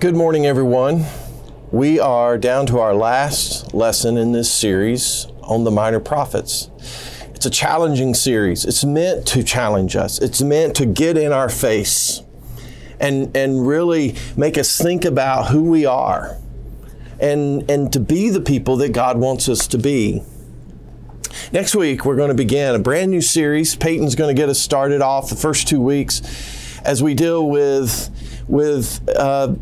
[0.00, 1.06] Good morning, everyone.
[1.72, 6.70] We are down to our last lesson in this series on the minor prophets.
[7.34, 8.64] It's a challenging series.
[8.64, 10.20] It's meant to challenge us.
[10.20, 12.22] It's meant to get in our face
[13.00, 16.36] and, and really make us think about who we are
[17.18, 20.22] and, and to be the people that God wants us to be.
[21.50, 23.74] Next week, we're going to begin a brand new series.
[23.74, 26.22] Peyton's going to get us started off the first two weeks
[26.84, 28.10] as we deal with,
[28.46, 29.56] with uh,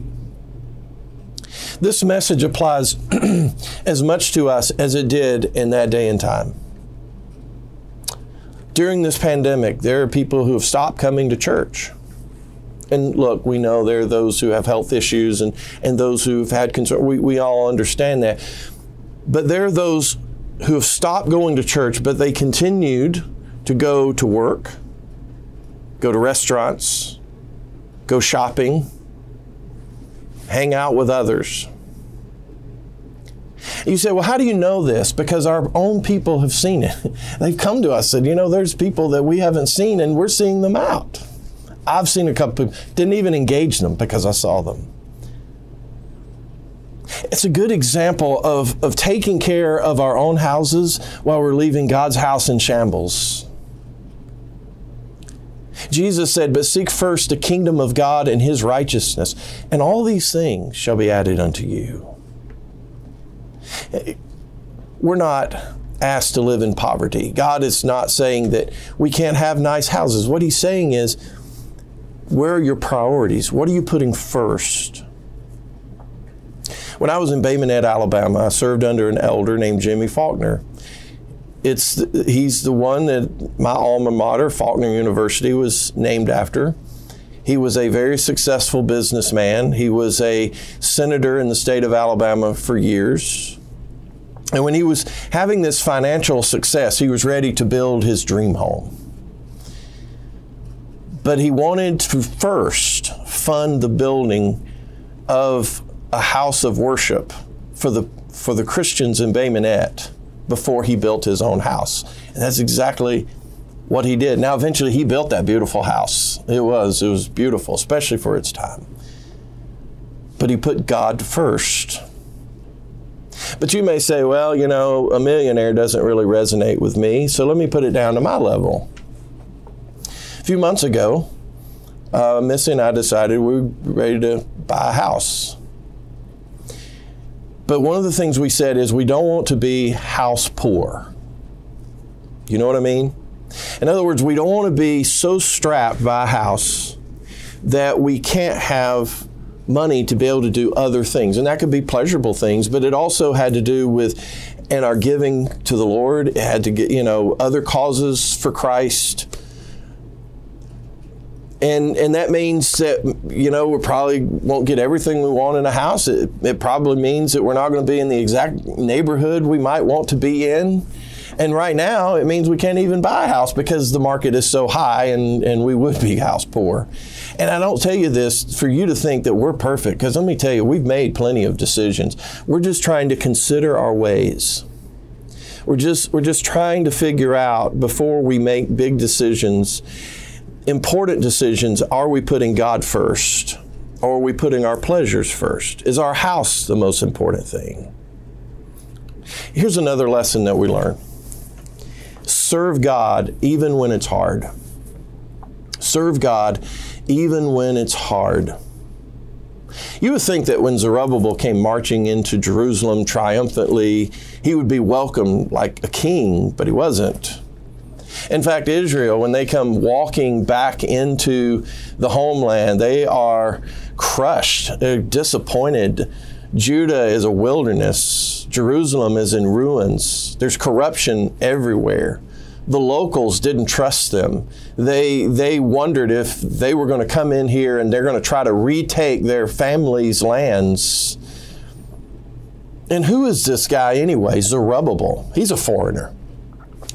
[1.82, 2.96] This message applies
[3.86, 6.54] as much to us as it did in that day and time.
[8.74, 11.92] During this pandemic, there are people who have stopped coming to church.
[12.92, 15.54] And look, we know there are those who have health issues and,
[15.84, 17.06] and those who've had concern.
[17.06, 18.40] We, we all understand that.
[19.28, 20.18] But there are those
[20.66, 23.24] who have stopped going to church, but they continued
[23.66, 24.72] to go to work,
[26.00, 27.20] go to restaurants,
[28.08, 28.90] go shopping,
[30.48, 31.68] hang out with others.
[33.86, 35.12] You say, well, how do you know this?
[35.12, 36.96] Because our own people have seen it.
[37.40, 40.16] They've come to us and, said, you know, there's people that we haven't seen and
[40.16, 41.24] we're seeing them out.
[41.86, 44.94] I've seen a couple, didn't even engage them because I saw them.
[47.26, 51.88] It's a good example of, of taking care of our own houses while we're leaving
[51.88, 53.46] God's house in shambles.
[55.90, 59.36] Jesus said, But seek first the kingdom of God and his righteousness,
[59.72, 62.19] and all these things shall be added unto you.
[65.00, 65.56] We're not
[66.02, 67.32] asked to live in poverty.
[67.32, 70.28] God is not saying that we can't have nice houses.
[70.28, 71.16] What He's saying is,
[72.30, 73.52] where are your priorities?
[73.52, 75.04] What are you putting first?
[77.00, 80.64] When I was in Bay Minette, Alabama, I served under an elder named Jimmy Faulkner
[81.64, 86.76] it's he's the one that my alma mater, Faulkner University, was named after.
[87.44, 89.74] He was a very successful businessman.
[89.74, 93.59] He was a senator in the state of Alabama for years.
[94.54, 98.56] And when he was having this financial success, he was ready to build his dream
[98.56, 98.96] home.
[101.24, 104.66] but he wanted to first fund the building
[105.28, 107.34] of a house of worship
[107.74, 110.12] for the for the Christians in Bay Minette
[110.48, 112.04] before he built his own house.
[112.34, 113.28] And that's exactly
[113.90, 114.40] what he did.
[114.40, 116.40] Now eventually he built that beautiful house.
[116.48, 118.86] It was it was beautiful, especially for its time.
[120.40, 122.02] But he put God first.
[123.60, 127.46] But you may say, well, you know, a millionaire doesn't really resonate with me, so
[127.46, 128.90] let me put it down to my level.
[130.06, 131.30] A few months ago,
[132.14, 135.58] uh, Missy and I decided we were ready to buy a house.
[137.68, 141.14] But one of the things we said is we don't want to be house poor.
[142.48, 143.14] You know what I mean?
[143.80, 146.98] In other words, we don't want to be so strapped by a house
[147.64, 149.29] that we can't have
[149.70, 151.38] money to be able to do other things.
[151.38, 154.20] And that could be pleasurable things, but it also had to do with
[154.72, 156.28] and our giving to the Lord.
[156.30, 159.28] It had to get, you know, other causes for Christ
[161.62, 165.66] and and that means that you know we probably won't get everything we want in
[165.66, 166.08] a house.
[166.08, 169.60] It, it probably means that we're not going to be in the exact neighborhood we
[169.60, 170.86] might want to be in.
[171.38, 174.50] And right now, it means we can't even buy a house because the market is
[174.50, 176.88] so high and, and we would be house poor.
[177.40, 180.26] And I don't tell you this for you to think that we're perfect, because let
[180.26, 182.18] me tell you, we've made plenty of decisions.
[182.46, 184.66] We're just trying to consider our ways.
[185.66, 189.82] We're just, we're just trying to figure out before we make big decisions
[190.68, 193.58] important decisions are we putting God first?
[194.02, 195.82] Or are we putting our pleasures first?
[195.86, 197.94] Is our house the most important thing?
[199.54, 200.98] Here's another lesson that we learn
[202.24, 204.50] serve God even when it's hard.
[205.80, 206.64] Serve God
[207.10, 208.56] even when it's hard.
[210.00, 214.12] You would think that when Zerubbabel came marching into Jerusalem triumphantly,
[214.44, 217.42] he would be welcomed like a king, but he wasn't.
[218.30, 221.66] In fact, Israel, when they come walking back into
[221.98, 223.62] the homeland, they are
[223.98, 226.12] crushed, they're disappointed.
[226.56, 232.22] Judah is a wilderness, Jerusalem is in ruins, there's corruption everywhere.
[232.70, 234.48] The locals didn't trust them.
[234.78, 238.22] They, they wondered if they were going to come in here and they're going to
[238.22, 241.18] try to retake their family's lands.
[242.92, 244.40] And who is this guy anyway?
[244.42, 245.32] Zerubbabel.
[245.34, 246.14] He's a foreigner.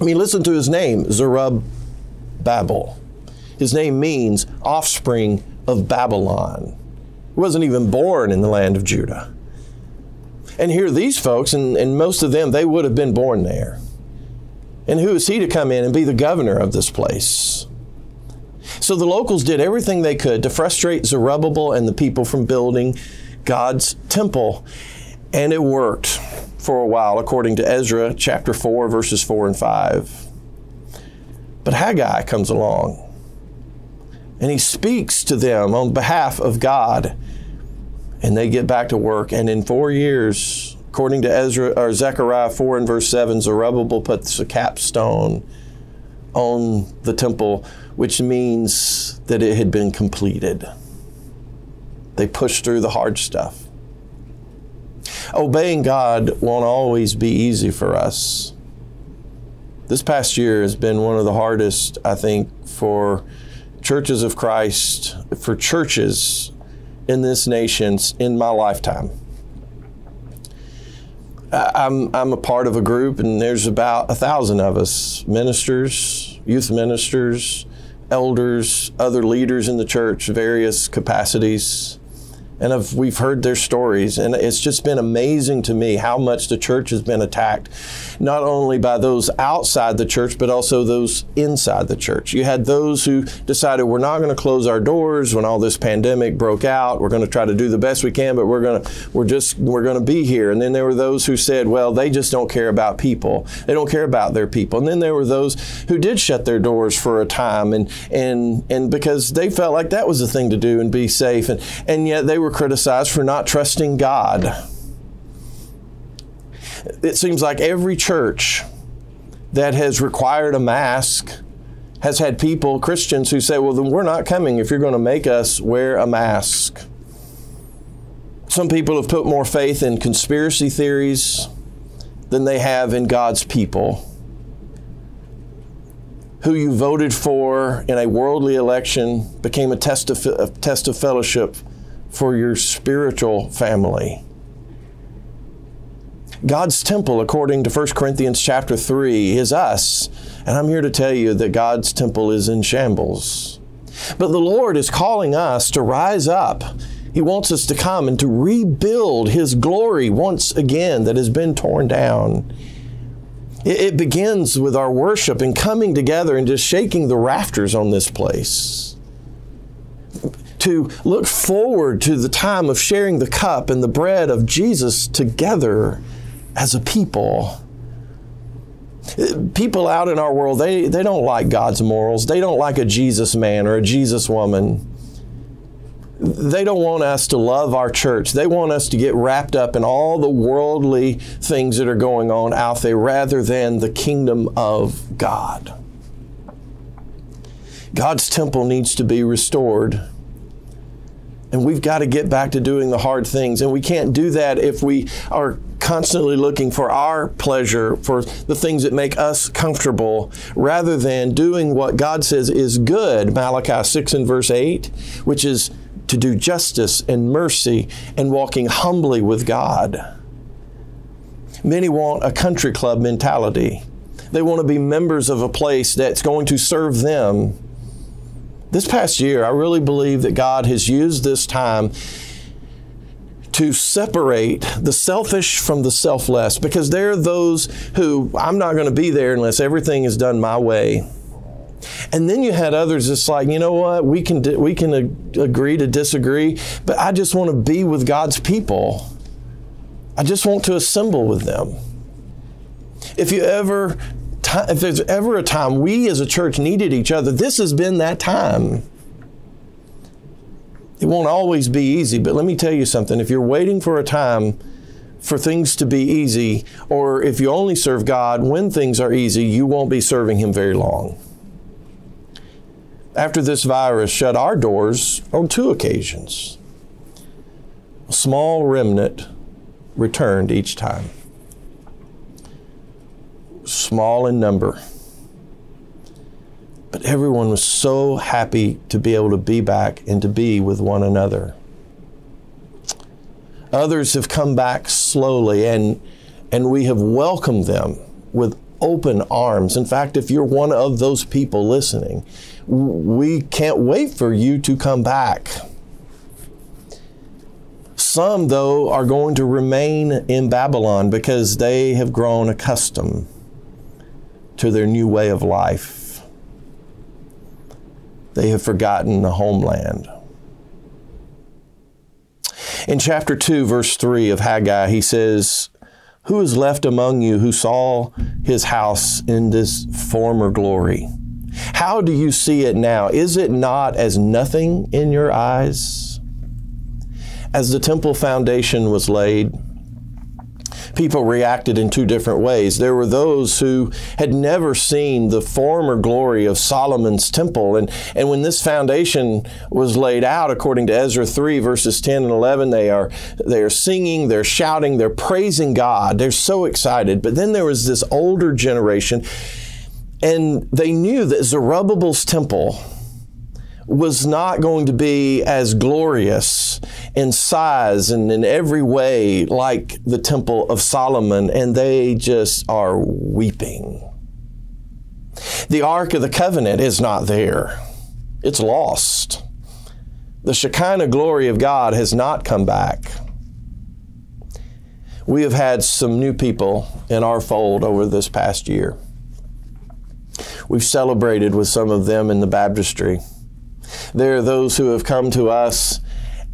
[0.00, 2.97] I mean, listen to his name, Zerubbabel.
[3.59, 6.76] His name means offspring of Babylon.
[7.35, 9.35] He wasn't even born in the land of Judah.
[10.57, 13.81] And here these folks, and, and most of them, they would have been born there.
[14.86, 17.66] And who is he to come in and be the governor of this place?
[18.80, 22.98] So the locals did everything they could to frustrate Zerubbabel and the people from building
[23.44, 24.66] God's temple.
[25.32, 26.20] And it worked
[26.58, 30.26] for a while, according to Ezra chapter 4, verses 4 and 5.
[31.62, 33.00] But Haggai comes along
[34.40, 37.16] and he speaks to them on behalf of God.
[38.22, 39.32] And they get back to work.
[39.32, 44.38] And in four years, according to Ezra or Zechariah 4 and verse 7, Zerubbabel puts
[44.38, 45.44] a capstone
[46.34, 50.64] on the temple, which means that it had been completed.
[52.14, 53.64] They pushed through the hard stuff
[55.32, 58.52] obeying God won't always be easy for us.
[59.88, 63.24] This past year has been one of the hardest, I think, for
[63.82, 66.52] churches of Christ, for churches
[67.08, 69.10] in this nation in my lifetime.
[71.54, 76.40] I'm, I'm a part of a group, and there's about a thousand of us ministers,
[76.44, 77.66] youth ministers,
[78.11, 81.99] elders, other leaders in the church, various capacities
[82.61, 86.58] and we've heard their stories, and it's just been amazing to me how much the
[86.58, 87.68] church has been attacked,
[88.20, 92.32] not only by those outside the church, but also those inside the church.
[92.32, 95.76] You had those who decided we're not going to close our doors when all this
[95.76, 97.00] pandemic broke out.
[97.00, 99.26] We're going to try to do the best we can, but we're going to we're
[99.26, 100.50] just we're going to be here.
[100.50, 103.46] And then there were those who said, well, they just don't care about people.
[103.66, 104.78] They don't care about their people.
[104.78, 108.64] And then there were those who did shut their doors for a time, and and
[108.70, 111.61] and because they felt like that was the thing to do and be safe, and
[111.87, 114.44] and yet they were criticized for not trusting God.
[117.02, 118.62] It seems like every church
[119.52, 121.40] that has required a mask
[122.00, 124.98] has had people, Christians, who say, well, then we're not coming if you're going to
[124.98, 126.86] make us wear a mask.
[128.48, 131.48] Some people have put more faith in conspiracy theories
[132.28, 134.10] than they have in God's people.
[136.42, 140.98] Who you voted for in a worldly election became a test of, a test of
[140.98, 141.56] fellowship
[142.14, 144.25] for your spiritual family.
[146.47, 150.09] God's temple, according to 1 Corinthians chapter 3, is us.
[150.47, 153.61] And I'm here to tell you that God's temple is in shambles.
[154.18, 156.62] But the Lord is calling us to rise up.
[157.14, 161.54] He wants us to come and to rebuild His glory once again that has been
[161.54, 162.52] torn down.
[163.64, 168.11] It, begins with our worship and coming together and just shaking the rafters on this
[168.11, 168.93] place.
[170.64, 175.06] To look forward to the time of sharing the cup and the bread of Jesus
[175.06, 176.00] together
[176.56, 177.61] as a people.
[179.52, 182.25] People out in our world they, they don't like god's morals.
[182.25, 184.90] They don't like a jesus man or a jesus woman.
[186.18, 188.33] They don't want us to love our church.
[188.33, 192.30] They want us to get wrapped up in all the worldly things that are going
[192.30, 195.75] on out there rather than the kingdom of god.
[197.92, 200.09] God's temple needs to be restored
[201.54, 203.62] and we've got to get back to doing the hard things.
[203.62, 208.56] And we can't do that if we are constantly looking for our pleasure, for the
[208.56, 214.14] things that make us comfortable, rather than doing what God says is good, Malachi 6
[214.14, 214.87] and verse 8,
[215.25, 215.70] which is
[216.08, 220.18] to do justice and mercy and walking humbly with God.
[221.62, 223.84] Many want a country club mentality.
[224.32, 227.56] They want to be members of a place that's going to serve them
[228.71, 231.92] this past year, I really believe that God has used this time
[233.52, 238.87] to separate the selfish from the selfless because there are those who I'm not going
[238.87, 241.09] to be there unless everything is done my way.
[242.12, 244.92] And then you had others It's like, you know what, we can we can
[245.38, 249.06] agree to disagree, but I just want to be with God's people.
[250.16, 251.76] I just want to assemble with them.
[253.16, 253.97] If you ever
[254.54, 257.99] if there's ever a time we as a church needed each other, this has been
[257.99, 258.82] that time.
[261.00, 263.20] It won't always be easy, but let me tell you something.
[263.20, 264.58] If you're waiting for a time
[265.20, 269.44] for things to be easy, or if you only serve God when things are easy,
[269.44, 271.18] you won't be serving Him very long.
[273.16, 276.58] After this virus shut our doors on two occasions,
[278.08, 279.28] a small remnant
[279.96, 281.10] returned each time
[283.64, 284.80] small in number.
[286.90, 290.80] But everyone was so happy to be able to be back and to be with
[290.80, 291.54] one another.
[293.72, 296.00] Others have come back slowly, and,
[296.52, 297.98] and we have welcomed them
[298.32, 299.76] with open arms.
[299.76, 302.24] In fact, if you're one of those people listening,
[302.68, 305.48] we can't wait for you to come back.
[307.96, 313.26] Some, though, are going to remain in Babylon because they have grown accustomed
[314.58, 316.21] to their new way of life.
[318.34, 320.08] They have forgotten the homeland.
[322.86, 325.71] In chapter 2, verse 3 of Haggai, he says,
[326.25, 328.10] Who is left among you who saw
[328.45, 331.08] his house in this former glory?
[331.54, 333.08] How do you see it now?
[333.08, 336.21] Is it not as nothing in your eyes?
[337.54, 339.52] As the temple foundation was laid,
[340.95, 342.78] people reacted in two different ways.
[342.78, 347.76] There were those who had never seen the former glory of Solomon's temple.
[347.76, 352.33] And, and when this foundation was laid out, according to Ezra 3, verses 10 and
[352.33, 353.11] 11, they are,
[353.45, 356.19] they are singing, they're shouting, they're praising God.
[356.19, 357.23] They're so excited.
[357.23, 359.25] But then there was this older generation,
[360.23, 362.78] and they knew that Zerubbabel's temple
[363.86, 366.80] was not going to be as glorious
[367.14, 372.99] in size and in every way like the Temple of Solomon, and they just are
[372.99, 374.10] weeping.
[375.68, 377.78] The Ark of the Covenant is not there,
[378.42, 379.42] it's lost.
[380.42, 383.00] The Shekinah glory of God has not come back.
[385.26, 388.99] We have had some new people in our fold over this past year.
[390.68, 393.20] We've celebrated with some of them in the baptistry.
[394.14, 396.00] There are those who have come to us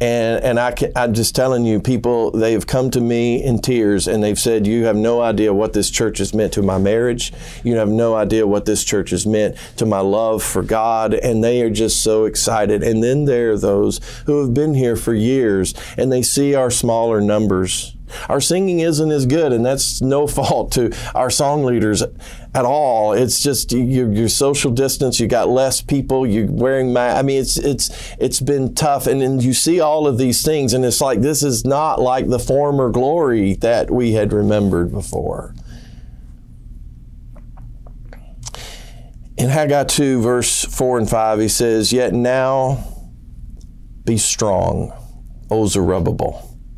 [0.01, 4.07] and, and I can, I'm just telling you, people, they've come to me in tears
[4.07, 7.31] and they've said, You have no idea what this church has meant to my marriage.
[7.63, 11.13] You have no idea what this church has meant to my love for God.
[11.13, 12.81] And they are just so excited.
[12.81, 16.71] And then there are those who have been here for years and they see our
[16.71, 17.95] smaller numbers
[18.29, 22.01] our singing isn't as good, and that's no fault to our song leaders
[22.53, 23.13] at all.
[23.13, 25.19] It's just your, your social distance.
[25.19, 26.27] You got less people.
[26.27, 27.19] You're wearing masks.
[27.19, 30.73] I mean, it's it's it's been tough, and then you see all of these things,
[30.73, 35.53] and it's like this is not like the former glory that we had remembered before.
[39.37, 42.83] In Haggai 2, verse 4 and 5, he says, Yet now
[44.05, 44.93] be strong,
[45.49, 46.50] O Zerubbabel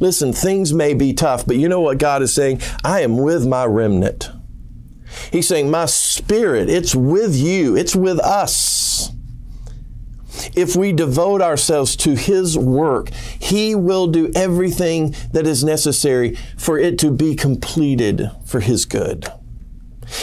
[0.00, 2.60] Listen, things may be tough, but you know what God is saying?
[2.84, 4.30] I am with my remnant.
[5.32, 9.10] He's saying, My spirit, it's with you, it's with us
[10.54, 16.78] if we devote ourselves to His work, He will do everything that is necessary for
[16.78, 19.32] it to be completed for His good.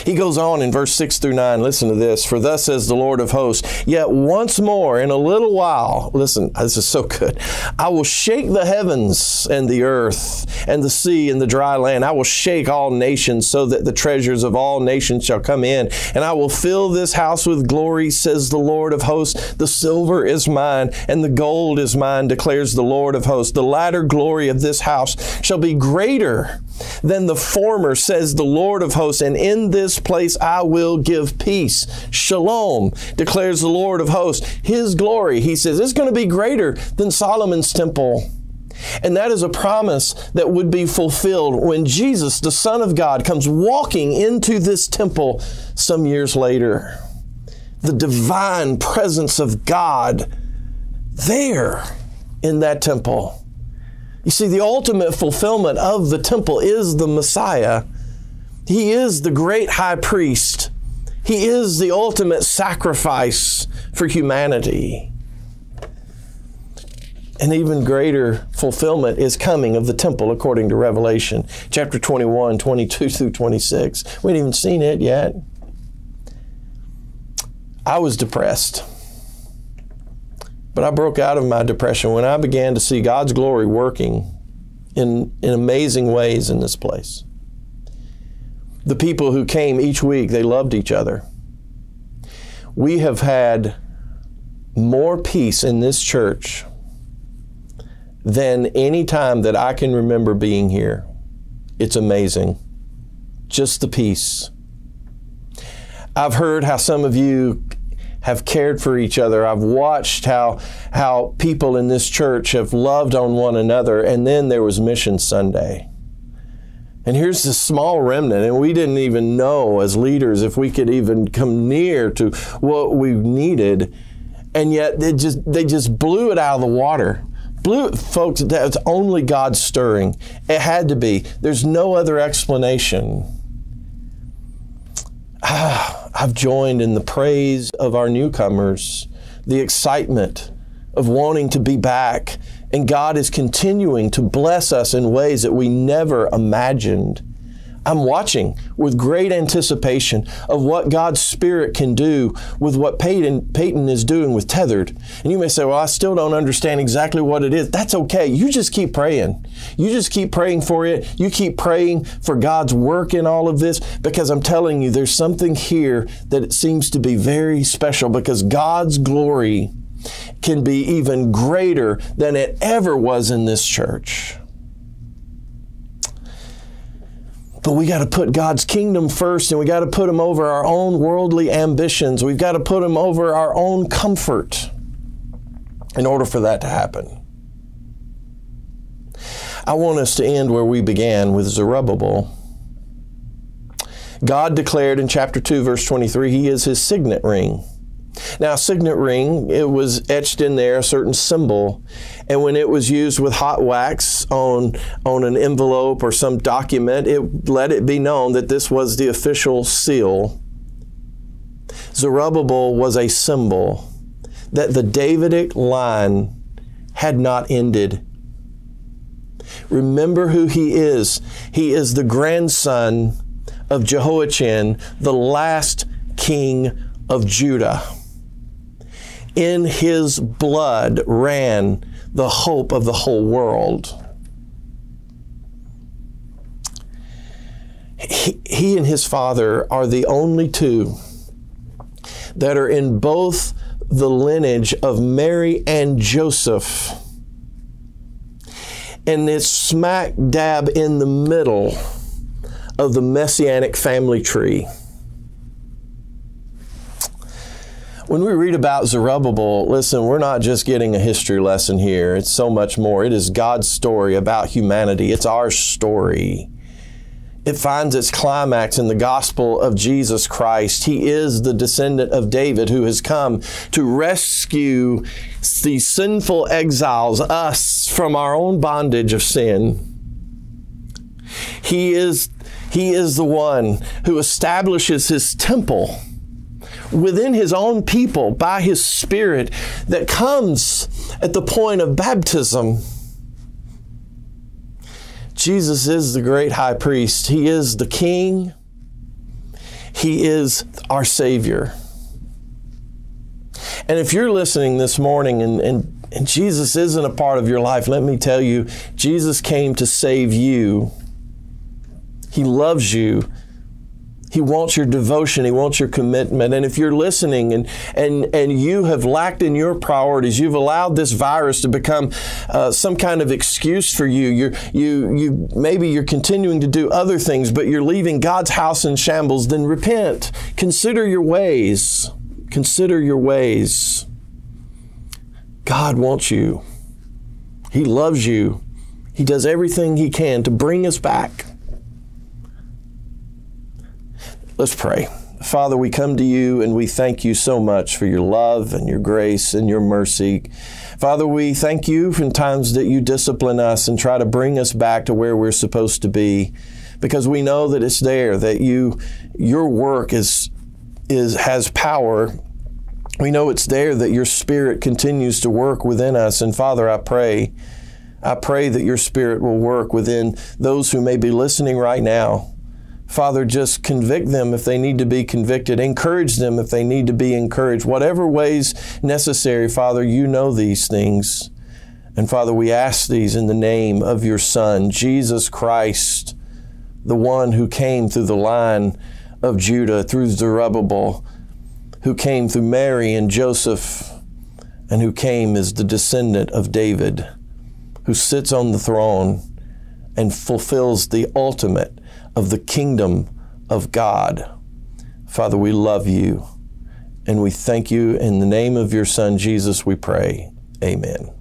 [0.06, 1.62] He goes on in verse 6 through 9.
[1.62, 2.26] Listen to this.
[2.26, 6.52] For thus says the Lord of hosts, yet once more in a little while, listen,
[6.54, 7.40] this is so good.
[7.78, 12.04] I will shake the heavens and the earth and the sea and the dry land.
[12.04, 15.90] I will shake all nations so that the treasures of all nations shall come in.
[16.14, 19.54] And I will fill this house with glory, says the Lord of hosts.
[19.54, 23.54] The silver is mine and the gold is mine, declares the Lord of hosts.
[23.54, 26.62] The latter glory of this house shall be greater
[27.04, 29.22] than the former, says the Lord of hosts.
[29.22, 31.88] And in this place I will give peace.
[32.12, 34.46] Shalom, declares the Lord of hosts.
[34.64, 38.32] His glory, he says, is going to be greater than Solomon's temple.
[39.04, 43.24] And that is a promise that would be fulfilled when Jesus, the Son of God,
[43.24, 45.40] comes walking into this temple
[45.76, 47.00] some years later.
[47.82, 50.36] The divine presence of God
[51.14, 51.84] there
[52.44, 53.45] in that temple.
[54.26, 57.84] You see, the ultimate fulfillment of the temple is the Messiah.
[58.68, 60.72] He is the great high priest.
[61.24, 65.12] He is the ultimate sacrifice for humanity.
[67.40, 73.10] An even greater fulfillment is coming of the temple according to Revelation chapter 21, 22
[73.10, 74.24] through 26.
[74.24, 75.36] We haven't even seen it yet.
[77.86, 78.84] I was depressed.
[80.76, 84.38] But I broke out of my depression when I began to see God's glory working
[84.96, 87.24] in, in amazing ways in this place.
[88.86, 91.24] The people who came each week, they loved each other.
[92.76, 93.76] We have had
[94.76, 96.66] more peace in this church
[98.26, 101.06] than any time that I can remember being here.
[101.80, 102.60] It's amazing.
[103.48, 104.50] Just the peace.
[106.18, 107.64] I've heard how some of you
[108.26, 109.46] have cared for each other.
[109.46, 110.60] I've watched how
[110.92, 114.02] how people in this church have loved on one another.
[114.02, 115.88] And then there was Mission Sunday.
[117.06, 120.90] And here's this small remnant, and we didn't even know as leaders if we could
[120.90, 123.94] even come near to what we needed.
[124.56, 127.24] And yet they just they just blew it out of the water.
[127.62, 130.16] Blew it, folks, that's only God stirring.
[130.50, 131.20] It had to be.
[131.42, 133.32] There's no other explanation.
[135.48, 136.05] Ah.
[136.18, 139.10] I've joined in the praise of our newcomers,
[139.46, 140.50] the excitement
[140.94, 142.38] of wanting to be back.
[142.72, 147.35] And God is continuing to bless us in ways that we never imagined.
[147.86, 153.88] I'm watching with great anticipation of what God's Spirit can do with what Peyton, Peyton
[153.90, 154.98] is doing with Tethered.
[155.24, 157.70] And you may say, Well, I still don't understand exactly what it is.
[157.70, 158.28] That's okay.
[158.28, 159.46] You just keep praying.
[159.78, 161.08] You just keep praying for it.
[161.20, 165.14] You keep praying for God's work in all of this because I'm telling you, there's
[165.14, 169.72] something here that it seems to be very special because God's glory
[170.42, 174.38] can be even greater than it ever was in this church.
[177.66, 180.46] But we got to put God's kingdom first and we got to put Him over
[180.46, 182.24] our own worldly ambitions.
[182.24, 184.70] We've got to put Him over our own comfort
[185.98, 187.26] in order for that to happen.
[189.66, 192.32] I want us to end where we began with Zerubbabel.
[194.24, 197.64] God declared in chapter 2, verse 23, He is His signet ring.
[198.40, 201.84] Now, a signet ring, it was etched in there, a certain symbol.
[202.28, 204.76] And when it was used with hot wax on,
[205.06, 209.08] on an envelope or some document, it let it be known that this was the
[209.08, 210.42] official seal.
[211.94, 213.90] Zerubbabel was a symbol
[214.52, 216.42] that the Davidic line
[216.94, 218.06] had not ended.
[219.70, 221.22] Remember who he is.
[221.52, 223.14] He is the grandson
[223.70, 225.86] of Jehoiachin, the last
[226.18, 226.72] king
[227.10, 227.84] of Judah
[229.36, 234.02] in his blood ran the hope of the whole world.
[237.98, 240.96] He, he, and his father are the only two
[242.36, 243.54] that are in both
[243.90, 246.92] the lineage of Mary and Joseph.
[249.08, 251.78] And it's smack dab in the middle
[252.78, 254.68] of the messianic family tree.
[258.08, 262.16] When we read about Zerubbabel, listen, we're not just getting a history lesson here.
[262.16, 263.04] It's so much more.
[263.04, 265.12] It is God's story about humanity.
[265.12, 266.48] It's our story.
[267.46, 270.84] It finds its climax in the gospel of Jesus Christ.
[270.84, 273.42] He is the descendant of David who has come
[273.72, 275.04] to rescue
[275.64, 279.80] these sinful exiles, us, from our own bondage of sin.
[281.64, 282.30] He is,
[282.70, 286.00] he is the one who establishes his temple
[286.96, 289.52] within his own people by his Spirit
[289.88, 290.88] that comes
[291.22, 292.80] at the point of baptism.
[295.34, 297.28] Jesus is the great high priest.
[297.28, 298.54] He is the king.
[299.94, 301.74] He is our Savior.
[303.88, 307.60] And if you're listening this morning and, and, and Jesus isn't a part of your
[307.60, 310.92] life, let me tell you, Jesus came to save you.
[312.32, 313.30] He loves you.
[314.36, 315.46] He wants your devotion.
[315.46, 316.54] He wants your commitment.
[316.54, 320.98] And if you're listening and, and, and you have lacked in your priorities, you've allowed
[320.98, 322.12] this virus to become
[322.50, 324.28] uh, some kind of excuse for you.
[324.28, 328.84] You're, you, you, maybe you're continuing to do other things, but you're leaving God's house
[328.84, 330.34] in shambles, then repent.
[330.58, 332.12] Consider your ways.
[332.52, 334.06] Consider your ways.
[335.64, 336.62] God wants you.
[337.72, 338.62] He loves you.
[339.14, 341.45] He does everything He can to bring us back.
[344.58, 345.10] Let's pray.
[345.44, 348.88] Father, we come to you and we thank you so much for your love and
[348.88, 350.50] your grace and your mercy.
[350.98, 354.72] Father, we thank you from times that you discipline us and try to bring us
[354.72, 356.54] back to where we're supposed to be
[357.02, 358.98] because we know that it's there that you
[359.38, 360.50] your work is
[361.10, 362.32] is has power.
[363.20, 367.00] We know it's there that your spirit continues to work within us and Father, I
[367.00, 367.52] pray
[368.24, 372.55] I pray that your spirit will work within those who may be listening right now.
[373.16, 375.80] Father, just convict them if they need to be convicted.
[375.80, 377.86] Encourage them if they need to be encouraged.
[377.86, 381.50] Whatever ways necessary, Father, you know these things.
[382.18, 386.36] And Father, we ask these in the name of your Son, Jesus Christ,
[387.06, 388.98] the one who came through the line
[389.42, 391.26] of Judah, through Zerubbabel,
[392.04, 394.12] who came through Mary and Joseph,
[394.90, 397.26] and who came as the descendant of David,
[398.08, 399.42] who sits on the throne
[400.18, 401.98] and fulfills the ultimate
[402.36, 403.30] of the kingdom
[403.70, 404.52] of God.
[405.28, 406.46] Father, we love you
[407.28, 408.18] and we thank you.
[408.18, 410.52] In the name of your Son, Jesus, we pray.
[410.84, 411.34] Amen.